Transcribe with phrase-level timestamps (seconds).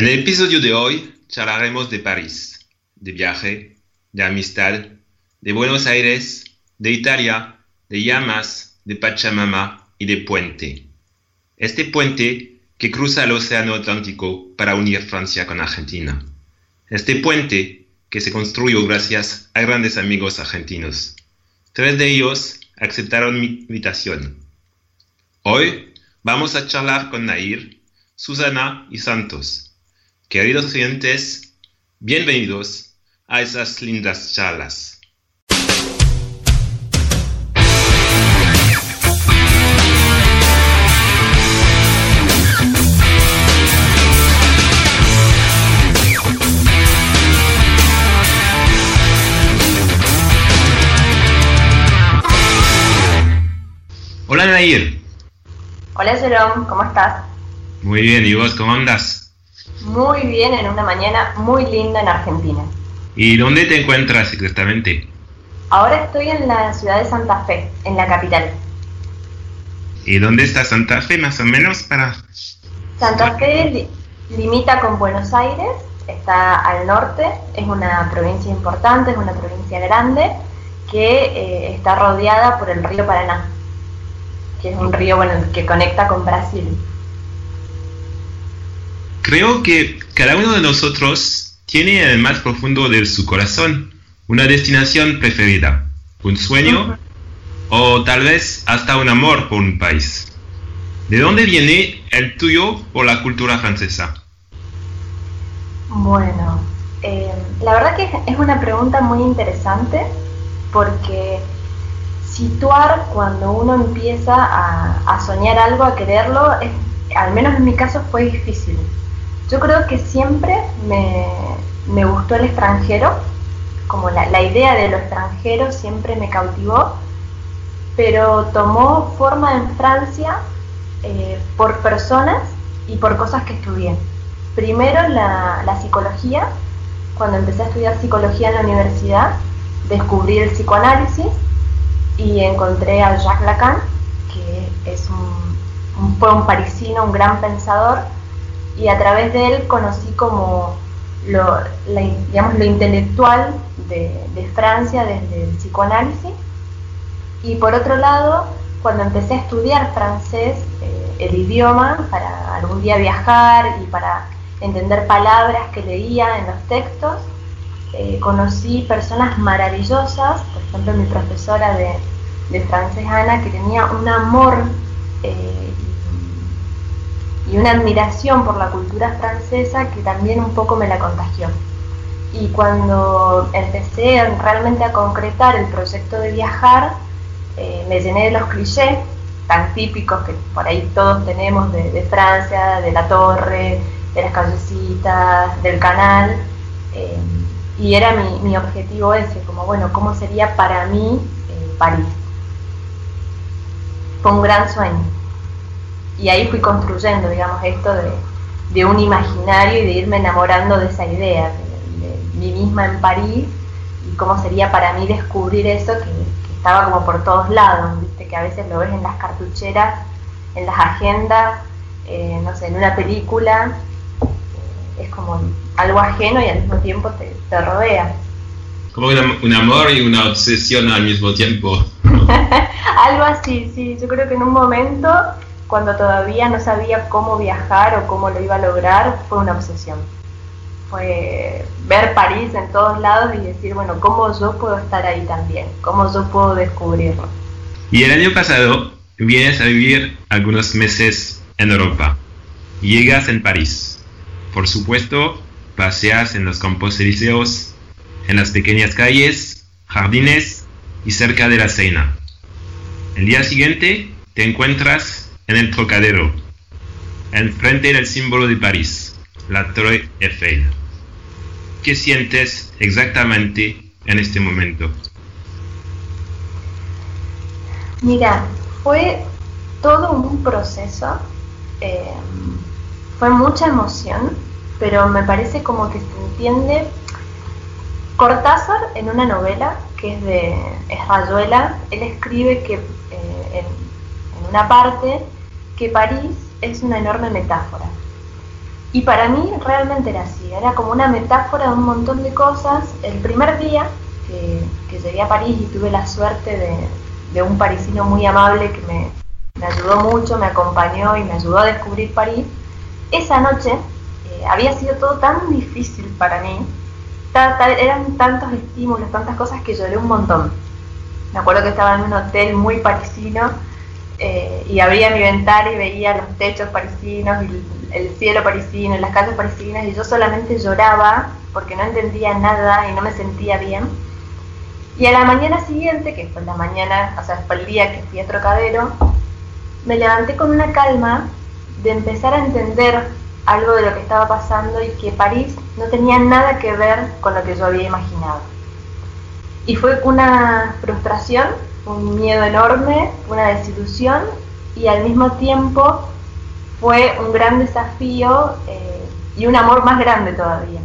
[0.00, 2.66] En el episodio de hoy charlaremos de París,
[2.96, 3.76] de viaje,
[4.12, 4.86] de amistad,
[5.42, 6.44] de Buenos Aires,
[6.78, 7.58] de Italia,
[7.90, 10.86] de llamas, de Pachamama y de puente.
[11.58, 16.24] Este puente que cruza el Océano Atlántico para unir Francia con Argentina.
[16.88, 21.14] Este puente que se construyó gracias a grandes amigos argentinos.
[21.74, 24.38] Tres de ellos aceptaron mi invitación.
[25.42, 27.82] Hoy vamos a charlar con Nair,
[28.16, 29.69] Susana y Santos
[30.30, 31.58] Queridos oyentes,
[31.98, 32.94] bienvenidos
[33.26, 35.00] a esas lindas charlas.
[54.28, 55.00] Hola Nair.
[55.94, 57.24] Hola Jerome, ¿cómo estás?
[57.82, 59.29] Muy bien, ¿y vos cómo andas?
[59.82, 62.62] Muy bien en una mañana muy linda en Argentina.
[63.16, 65.08] ¿Y dónde te encuentras exactamente?
[65.70, 68.50] Ahora estoy en la ciudad de Santa Fe, en la capital.
[70.04, 72.16] ¿Y dónde está Santa Fe más o menos para...?
[72.98, 73.88] Santa Fe
[74.36, 75.70] limita con Buenos Aires,
[76.06, 80.30] está al norte, es una provincia importante, es una provincia grande
[80.90, 83.46] que eh, está rodeada por el río Paraná,
[84.60, 86.76] que es un río bueno, que conecta con Brasil.
[89.22, 93.92] Creo que cada uno de nosotros tiene en el más profundo de su corazón
[94.26, 95.86] una destinación preferida,
[96.22, 96.98] un sueño
[97.68, 100.32] o tal vez hasta un amor por un país.
[101.08, 104.14] ¿De dónde viene el tuyo por la cultura francesa?
[105.88, 106.60] Bueno,
[107.02, 107.30] eh,
[107.62, 110.00] la verdad que es una pregunta muy interesante
[110.72, 111.40] porque
[112.24, 116.70] situar cuando uno empieza a, a soñar algo, a quererlo, es,
[117.16, 118.78] al menos en mi caso fue difícil.
[119.50, 120.54] Yo creo que siempre
[120.86, 123.10] me, gustó el extranjero,
[123.88, 126.94] como la, idea de lo extranjero siempre me cautivó,
[127.96, 130.38] pero tomó forma en Francia
[131.02, 132.42] eh, por personas
[132.86, 133.96] y por cosas que estudié.
[134.54, 136.46] Primero la, la psicología,
[137.18, 139.32] cuando empecé a estudiar psicología en la universidad,
[139.88, 141.26] descubrí el psicoanálisis
[142.18, 143.78] y encontré a Jacques Lacan,
[144.32, 147.98] que es un, fue un parisino, un gran pensador,
[148.80, 150.76] y a través de él conocí como
[151.26, 153.54] lo, digamos, lo intelectual
[153.88, 156.32] de, Francia desde el psicoanálisis.
[157.42, 158.46] Y por otro lado,
[158.82, 164.26] cuando empecé a estudiar francés, eh, el idioma, para algún día viajar y para
[164.60, 167.16] entender palabras que leía en los textos,
[167.92, 171.92] eh, conocí personas maravillosas, por ejemplo mi profesora de,
[172.50, 174.58] de francés Ana, que tenía un amor
[175.22, 175.72] eh,
[177.50, 181.48] y una admiración por la cultura francesa que también un poco me la contagió.
[182.32, 186.92] Y cuando empecé realmente a concretar el proyecto de viajar,
[187.56, 188.98] eh, me llené de los clichés
[189.48, 193.80] tan típicos que por ahí todos tenemos de, Francia, de la torre,
[194.14, 196.36] de las callecitas, del canal.
[196.94, 197.18] Eh,
[197.80, 201.18] y era mi, objetivo ese, como bueno, ¿cómo sería para mí
[201.48, 202.06] eh, París?
[204.22, 205.19] Fue un gran sueño
[206.20, 207.90] y ahí fui construyendo, digamos, esto
[208.72, 211.50] de, un imaginario y de irme enamorando de esa idea,
[212.00, 213.46] de, mí misma en París
[214.10, 218.36] y cómo sería para mí descubrir eso que, estaba como por todos lados, viste que
[218.36, 220.00] a veces lo ves en las cartucheras,
[220.54, 221.60] en las agendas,
[222.06, 223.72] eh, no sé, en una película,
[224.98, 225.40] es como
[225.76, 228.14] algo ajeno y al mismo tiempo te, te rodea.
[228.94, 231.82] Como un amor y una obsesión al mismo tiempo.
[233.08, 235.08] algo así, sí, yo creo que en un momento
[235.70, 240.00] cuando todavía no sabía cómo viajar o cómo lo iba a lograr, fue una obsesión.
[240.90, 245.68] Fue ver París en todos lados y decir, bueno, ¿cómo yo puedo estar ahí también?
[245.80, 247.28] ¿Cómo yo puedo descubrirlo?
[247.92, 252.16] Y el año pasado vienes a vivir algunos meses en Europa.
[252.82, 254.00] Llegas en París.
[254.52, 255.40] Por supuesto,
[255.76, 257.74] paseas en los campos elíseos,
[258.26, 260.64] en las pequeñas calles, jardines
[261.04, 262.16] y cerca de la Seina.
[263.14, 265.19] El día siguiente te encuentras
[265.50, 266.30] en el Trocadero,
[267.32, 269.16] enfrente del símbolo de París,
[269.48, 270.64] la Torre Eiffel.
[271.82, 274.88] ¿Qué sientes exactamente en este momento?
[278.02, 278.44] Mira,
[278.84, 279.18] fue
[279.82, 281.18] todo un proceso,
[281.80, 282.04] eh,
[283.18, 284.36] fue mucha emoción,
[284.78, 286.86] pero me parece como que se entiende
[288.14, 290.54] Cortázar en una novela que es de
[291.08, 293.80] Rayuela, él escribe que eh, en,
[294.48, 295.20] una parte
[295.80, 297.86] que París es una enorme metáfora.
[298.92, 302.84] Y para mí realmente era así, era como una metáfora de un montón de cosas.
[303.02, 303.88] El primer día
[304.28, 304.60] que,
[304.98, 306.78] llegué a París y tuve la suerte
[307.32, 309.10] de, un parisino muy amable que me,
[309.66, 312.44] ayudó mucho, me acompañó y me ayudó a descubrir París,
[313.10, 316.58] esa noche eh, había sido todo tan difícil para mí,
[317.78, 320.52] eran tantos estímulos, tantas cosas que lloré un montón.
[321.32, 323.52] Me acuerdo que estaba en un hotel muy parisino
[324.20, 329.12] eh, y abría mi ventana y veía los techos parisinos y el cielo parisino las
[329.12, 333.88] calles parisinas y yo solamente lloraba porque no entendía nada y no me sentía bien.
[334.98, 338.02] Y a la mañana siguiente, que fue la mañana, o sea, fue el día que
[338.02, 338.92] fui a Trocadero,
[339.86, 341.28] me levanté con una calma
[341.82, 343.08] de empezar a entender
[343.46, 347.34] algo de lo que estaba pasando y que París no tenía nada que ver con
[347.34, 348.40] lo que yo había imaginado.
[349.66, 351.48] Y fue una frustración,
[351.86, 354.22] un miedo enorme, una desilusión
[354.76, 356.02] y al mismo tiempo
[356.80, 360.80] fue un gran desafío eh, y un amor más grande todavía.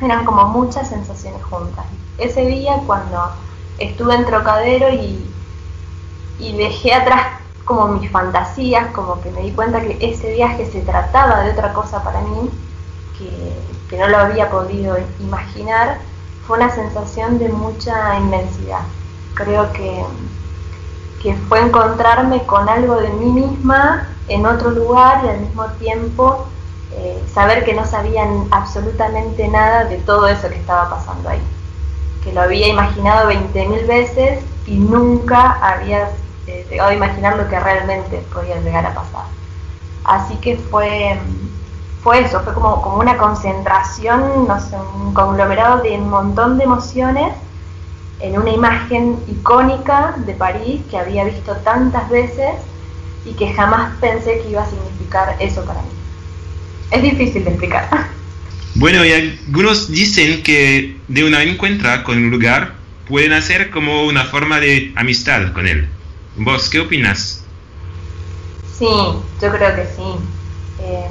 [0.00, 1.84] Eran como muchas sensaciones juntas.
[2.18, 3.30] Ese día cuando
[3.78, 5.30] estuve en Trocadero y,
[6.38, 10.80] y dejé atrás como mis fantasías, como que me di cuenta que ese viaje se
[10.80, 12.50] trataba de otra cosa para mí,
[13.18, 15.98] que, no lo había podido imaginar,
[16.46, 18.80] fue una sensación de mucha inmensidad.
[19.34, 20.04] Creo que,
[21.22, 26.46] que fue encontrarme con algo de mí misma en otro lugar y al mismo tiempo
[26.92, 31.42] eh, saber que no sabían absolutamente nada de todo eso que estaba pasando ahí.
[32.22, 36.10] Que lo había imaginado 20.000 veces y nunca había
[36.46, 39.24] eh, llegado a imaginar lo que realmente podía llegar a pasar.
[40.04, 41.18] Así que fue,
[42.02, 46.64] fue eso, fue como, como una concentración, no sé, un conglomerado de un montón de
[46.64, 47.32] emociones
[48.22, 52.54] en una imagen icónica de París que había visto tantas veces
[53.24, 55.88] y que jamás pensé que iba a significar eso para mí.
[56.92, 57.88] Es difícil de explicar.
[58.74, 62.72] Bueno, y algunos dicen que de una encuentra con un lugar
[63.06, 65.86] pueden hacer como una forma de amistad con él.
[66.36, 67.44] ¿Vos qué opinas?
[68.78, 70.02] Sí, yo creo que sí.
[70.80, 71.06] Eh,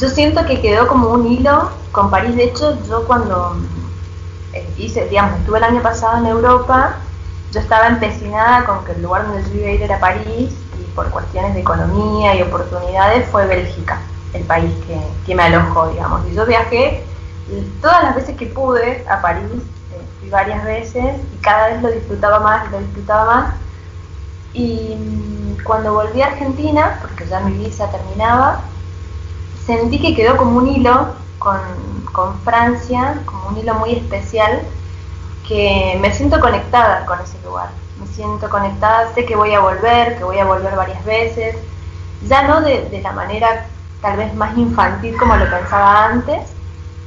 [0.00, 2.34] yo siento que quedó como un hilo con París.
[2.34, 3.56] De hecho, yo cuando
[4.76, 6.96] hice, digamos, estuve el año pasado en Europa,
[7.52, 10.54] yo estaba empecinada con que el lugar donde yo iba a ir era París
[10.94, 14.00] por cuestiones de economía y oportunidades fue Bélgica,
[14.32, 14.72] el país
[15.26, 16.26] que, me alojó, digamos.
[16.30, 17.04] Y yo viajé
[17.80, 19.62] todas las veces que pude a París,
[19.92, 23.54] eh, fui varias veces y cada vez lo disfrutaba más, lo disfrutaba más.
[24.52, 28.62] Y mm, cuando volví a Argentina, porque ya mi visa terminaba,
[29.66, 31.14] sentí que quedó como un hilo
[31.44, 31.60] con,
[32.12, 34.62] con Francia, como un hilo muy especial,
[35.46, 37.68] que me siento conectada con ese lugar.
[38.00, 41.54] Me siento conectada, sé que voy a volver, que voy a volver varias veces,
[42.26, 43.66] ya no de, la manera
[44.00, 46.42] tal vez más infantil como lo pensaba antes,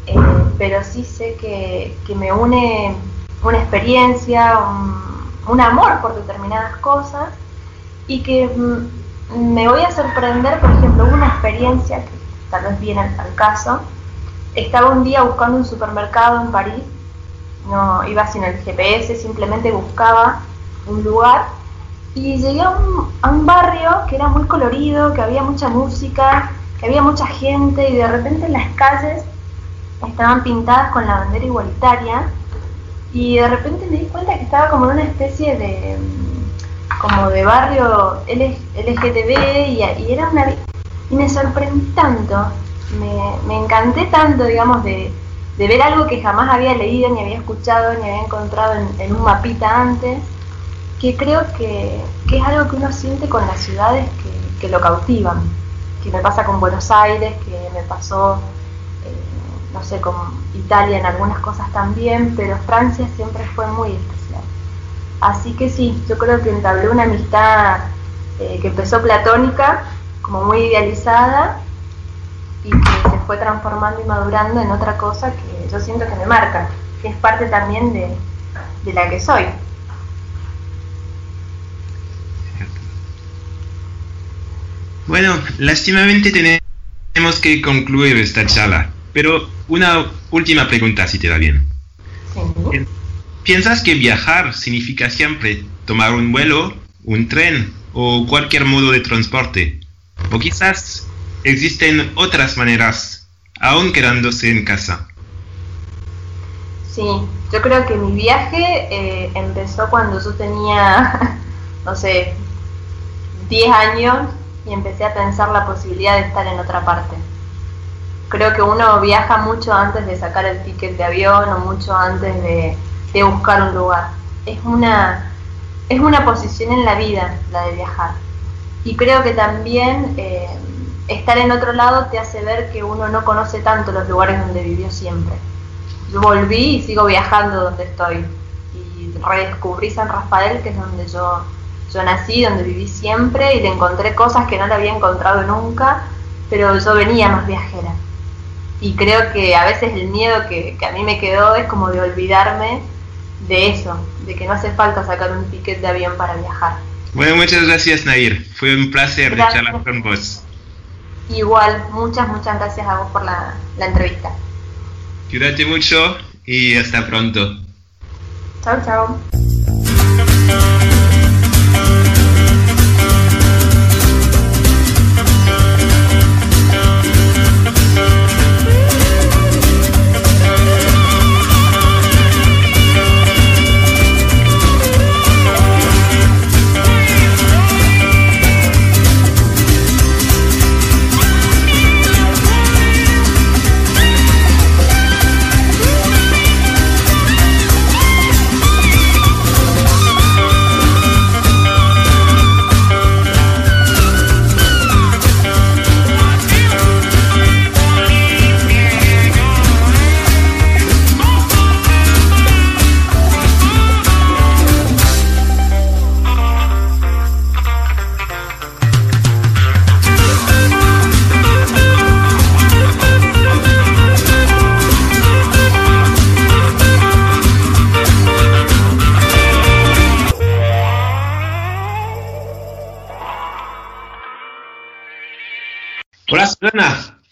[0.05, 0.15] eh,
[0.57, 2.95] pero sí sé que, me une
[3.43, 4.59] una experiencia,
[5.47, 7.29] un, amor por determinadas cosas
[8.07, 12.11] y que mm, me voy a sorprender, por ejemplo, una experiencia que
[12.49, 13.81] tal vez viene al caso,
[14.57, 16.83] estaba un día buscando un supermercado en París,
[17.69, 20.41] no iba sin el GPS, simplemente buscaba
[20.87, 21.45] un lugar
[22.15, 27.01] y llegué a un, barrio que era muy colorido, que había mucha música, que había
[27.01, 29.23] mucha gente y de repente las calles
[30.07, 32.29] estaban pintadas con la bandera igualitaria
[33.13, 35.97] y de repente me di cuenta que estaba como en una especie de
[36.99, 40.51] como de barrio LGTB y, y era una
[41.09, 42.51] y me sorprendí tanto,
[42.91, 45.11] me, encanté tanto, digamos, de,
[45.57, 49.81] ver algo que jamás había leído, ni había escuchado, ni había encontrado en un mapita
[49.81, 50.19] antes
[50.99, 52.01] que creo que,
[52.31, 54.07] es algo que uno siente con las ciudades
[54.59, 55.43] que, lo cautivan,
[56.03, 58.39] que me pasa con Buenos Aires, que me pasó,
[59.05, 59.13] eh,
[59.71, 60.15] no sé, con
[60.55, 64.41] Italia en algunas cosas también, pero Francia siempre fue muy especial.
[65.21, 67.81] Así que sí, yo creo que entablé una amistad
[68.39, 69.83] eh, que empezó platónica,
[70.23, 71.61] como muy idealizada,
[72.63, 76.25] y que se fue transformando y madurando en otra cosa que yo siento que me
[76.25, 76.69] marca,
[77.01, 78.15] que es parte también de,
[78.83, 79.45] de la que soy.
[85.07, 91.65] Bueno, lástimamente tenemos que concluir esta charla, pero una última pregunta, si te va bien.
[93.43, 99.79] ¿Piensas que viajar significa siempre tomar un vuelo, un tren o cualquier modo de transporte?
[100.31, 101.06] ¿O quizás
[101.43, 103.27] existen otras maneras,
[103.59, 105.07] aún quedándose en casa?
[106.91, 107.05] Sí,
[107.51, 111.39] yo creo que mi viaje eh, empezó cuando yo tenía,
[111.85, 112.33] no sé,
[113.49, 114.29] 10 años
[114.65, 117.15] y empecé a pensar la posibilidad de estar en otra parte.
[118.29, 122.33] creo que uno viaja mucho antes de sacar el ticket de avión o mucho antes
[122.43, 122.77] de,
[123.23, 124.11] buscar un lugar.
[124.45, 125.31] Es una,
[125.89, 128.11] es una posición en la vida la de viajar.
[128.83, 130.47] Y creo que también eh,
[131.07, 134.63] estar en otro lado te hace ver que uno no conoce tanto los lugares donde
[134.63, 135.35] vivió siempre.
[136.11, 138.25] Yo volví y sigo viajando donde estoy.
[138.73, 141.43] Y redescubrí San Rafael, que es donde yo,
[141.93, 146.03] yo nací, donde viví siempre, y le encontré cosas que no le había encontrado nunca,
[146.49, 147.91] pero yo venía más viajera
[148.79, 151.99] y creo que a veces el miedo que, a mí me quedó es como de
[151.99, 152.81] olvidarme
[153.47, 156.77] de eso, de que no hace falta sacar un ticket de avión para viajar.
[157.13, 160.43] Bueno, muchas gracias Nair, fue un placer de charlar con vos.
[161.29, 164.31] Igual, muchas, muchas gracias a vos por la, la entrevista.
[165.29, 167.57] Cuídate mucho y hasta pronto.
[168.63, 169.19] Chao, chao.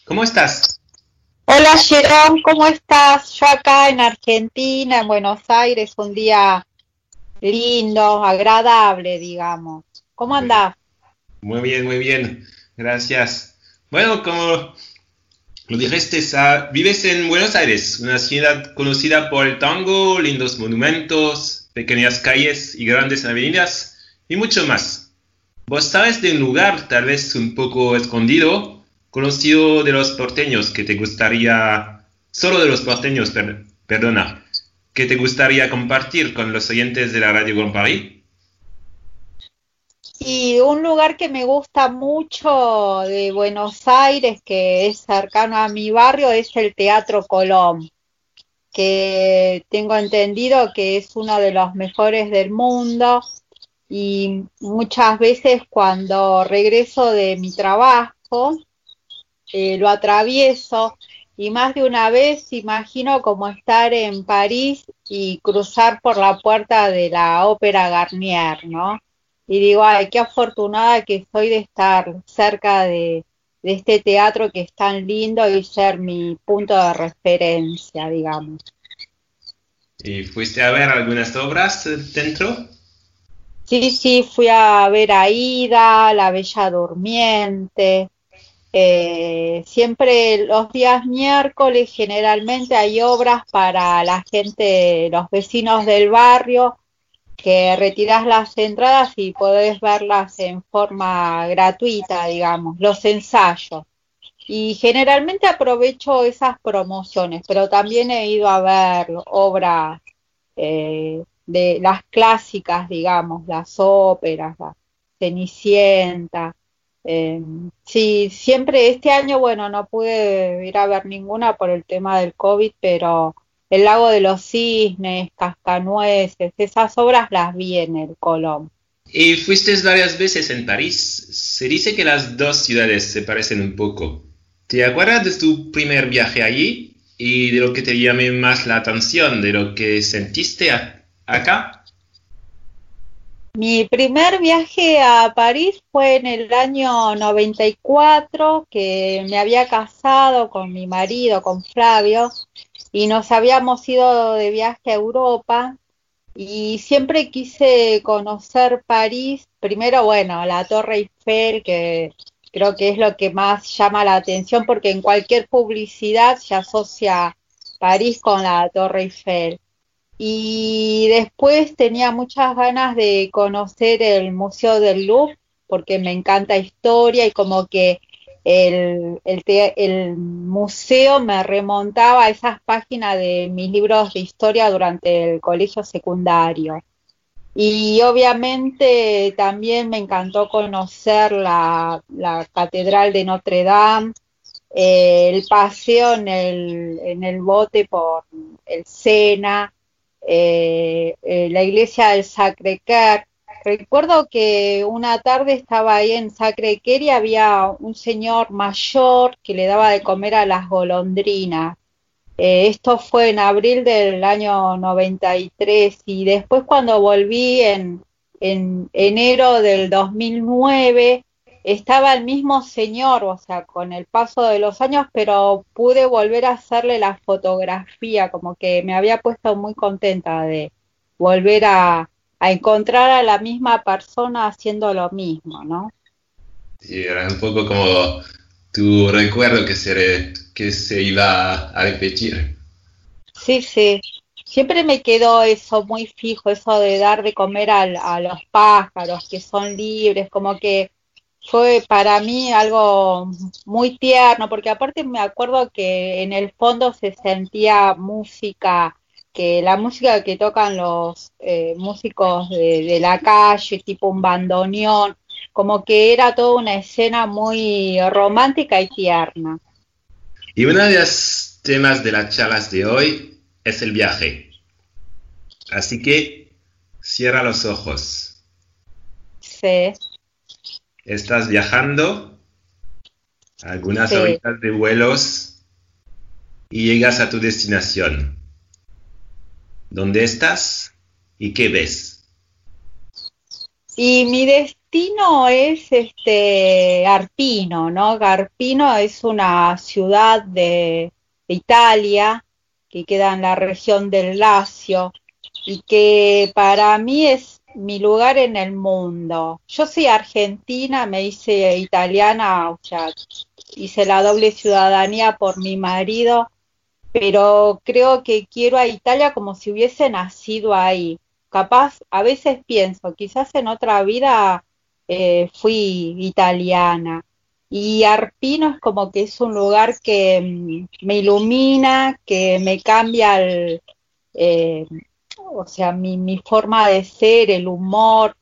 [0.06, 0.80] ¿Cómo estás?
[1.46, 3.34] Hola, Jerón, ¿cómo estás?
[3.34, 6.66] Yo acá en Argentina, en Buenos Aires, un día
[7.42, 9.84] lindo, agradable, digamos.
[10.16, 10.76] ¿Cómo andás?
[11.42, 13.58] Muy bien, muy bien, gracias.
[13.92, 14.74] Bueno, como
[15.68, 21.70] lo dijiste, ah, vives en Buenos Aires, una ciudad conocida por el tango, lindos monumentos,
[21.74, 23.98] pequeñas calles y grandes avenidas
[24.30, 25.12] y mucho más.
[25.68, 28.75] ¿Vos sabes de un lugar tal vez un poco escondido
[29.16, 33.32] conocido de los porteños que te gustaría, solo de los porteños,
[33.88, 34.46] perdona,
[34.92, 38.12] que te gustaría compartir con los oyentes de la Radio Paris?
[40.20, 45.92] Y un lugar que me gusta mucho de Buenos Aires, que es cercano a mi
[45.92, 47.90] barrio, es el Teatro Colón,
[48.74, 53.22] que tengo entendido que es uno de los mejores del mundo
[53.88, 58.58] y muchas veces cuando regreso de mi trabajo,
[59.54, 60.98] eh, lo atravieso
[61.38, 66.90] y más de una vez imagino como estar en París y cruzar por la puerta
[66.90, 69.00] de la ópera Garnier, ¿no?
[69.48, 73.26] Y digo, ay, qué afortunada que soy de estar cerca de,
[73.62, 78.62] este teatro que es tan lindo y ser mi punto de referencia, digamos.
[80.04, 81.84] ¿Y fuiste a ver algunas obras
[82.14, 82.70] dentro?
[83.64, 88.10] Sí, sí, fui a ver Aida, La Bella Durmiente,
[88.78, 96.78] eh, siempre los días miércoles generalmente hay obras para la gente, los vecinos del barrio,
[97.38, 103.86] que retiras las entradas y podés verlas en forma gratuita, digamos, los ensayos.
[104.46, 110.02] Y generalmente aprovecho esas promociones, pero también he ido a ver obras
[110.58, 114.76] eh, de las clásicas, digamos, las óperas, la
[115.18, 116.54] Cenicienta,
[117.06, 117.42] eh,
[117.86, 122.34] sí, siempre este año, bueno, no pude ir a ver ninguna por el tema del
[122.34, 123.36] COVID, pero
[123.70, 128.72] el lago de los cisnes, Cascanueces, esas obras las vi en el Colón.
[129.08, 131.28] Y fuiste varias veces en París.
[131.32, 134.24] Se dice que las dos ciudades se parecen un poco.
[134.68, 138.78] ¿Te acuerdas de tu primer viaje allí y de lo que te llamó más la
[138.78, 140.72] atención, de lo que sentiste
[141.28, 141.85] acá?
[143.58, 150.74] Mi primer viaje a París fue en el año 94, que me había casado con
[150.74, 152.32] mi marido, con Flavio,
[152.92, 155.78] y nos habíamos ido de viaje a Europa
[156.36, 159.48] y siempre quise conocer París.
[159.62, 162.12] Primero, bueno, la Torre Eiffel, que
[162.52, 167.38] creo que es lo que más llama la atención porque en cualquier publicidad se asocia
[167.80, 169.62] París con la Torre Eiffel
[170.18, 177.26] y después tenía muchas ganas de conocer el Museo del Louvre porque me encanta historia
[177.26, 178.00] y como que
[178.44, 185.42] el, el, museo me remontaba a esas páginas de mis libros de historia durante el
[185.42, 186.80] colegio secundario.
[187.56, 192.04] Y obviamente también me encantó conocer la,
[192.54, 194.14] Catedral de Notre Dame,
[194.70, 198.26] eh, el paseo en el, en el bote por
[198.66, 199.74] el Sena,
[200.28, 203.26] eh, eh, la iglesia del Sacré-Cœur,
[203.66, 209.66] Recuerdo que una tarde estaba ahí en Sacre y había un señor mayor que le
[209.66, 211.76] daba de comer a las golondrinas.
[212.38, 218.04] Eh, esto fue en abril del año 93 y después cuando volví en,
[218.40, 221.26] en enero del 2009
[221.66, 226.46] estaba el mismo señor, o sea, con el paso de los años, pero pude volver
[226.46, 230.72] a hacerle la fotografía, como que me había puesto muy contenta de
[231.18, 235.90] volver a, a encontrar a la misma persona haciendo lo mismo, ¿no?
[236.80, 238.22] Sí, era un poco como
[238.72, 242.58] tu recuerdo que se, que se iba a repetir.
[243.34, 244.02] Sí, sí.
[244.46, 249.42] Siempre me quedó eso muy fijo, eso de dar de comer a los pájaros que
[249.42, 250.92] son libres, como que
[251.46, 253.32] fue para mí algo
[253.66, 258.96] muy tierno, porque aparte me acuerdo que en el fondo se sentía música
[259.36, 265.16] que la música que tocan los eh, músicos de, la calle, tipo un bandoneón,
[265.52, 269.60] como que era toda una escena muy romántica y tierna.
[270.56, 274.52] Y uno de los temas de las charlas de hoy es el viaje.
[275.70, 276.54] Así que
[277.02, 278.42] cierra los ojos.
[279.42, 279.92] Sí.
[281.06, 282.38] Estás viajando
[283.62, 285.64] algunas horitas de vuelos
[286.70, 288.38] y llegas a tu destinación.
[289.90, 290.94] ¿Dónde estás
[291.38, 292.26] y qué ves?
[293.96, 298.18] Y mi destino es este Arpino, ¿no?
[298.20, 301.14] Arpino es una ciudad de,
[301.48, 302.44] Italia
[302.90, 305.14] que queda en la región del Lacio
[305.66, 309.62] y que para mí es mi lugar en el mundo.
[309.68, 312.76] Yo soy argentina, me hice italiana,
[313.76, 316.50] hice la doble ciudadanía por mi marido
[317.20, 321.18] pero creo que quiero a Italia como si hubiese nacido ahí.
[321.50, 324.66] Capaz, a veces pienso, quizás en otra vida
[325.08, 327.24] eh, fui italiana.
[327.70, 333.42] Y Arpino es como que es un lugar que mm, me ilumina, que me cambia
[333.42, 333.82] el,
[334.34, 334.86] eh,
[335.52, 338.36] o sea, mi, mi forma de ser, el humor.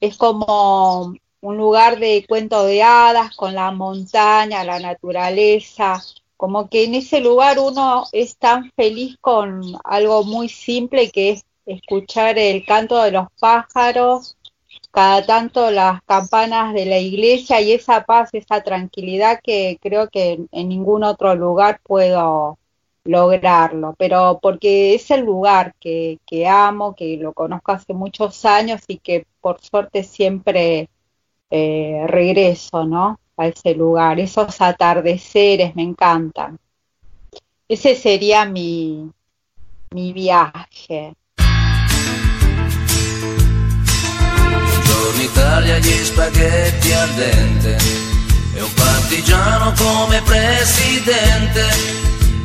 [0.00, 6.02] Es como un lugar de cuento de hadas con la montaña, la naturaleza,
[6.36, 11.44] como que en ese lugar uno es tan feliz con algo muy simple que es
[11.66, 14.36] escuchar el canto de los pájaros,
[14.90, 20.40] cada tanto las campanas de la iglesia y esa paz, esa tranquilidad que creo que
[20.50, 22.58] en, ningún otro lugar puedo
[23.04, 28.82] lograrlo, pero porque es el lugar que, que amo, que lo conozco hace muchos años
[28.88, 30.88] y que por suerte siempre
[31.50, 33.18] eh, regreso, ¿no?
[33.36, 36.58] a ese lugar, esos atardeceres me encantan.
[37.68, 39.10] Ese sería mi,
[39.90, 41.14] mi viaje.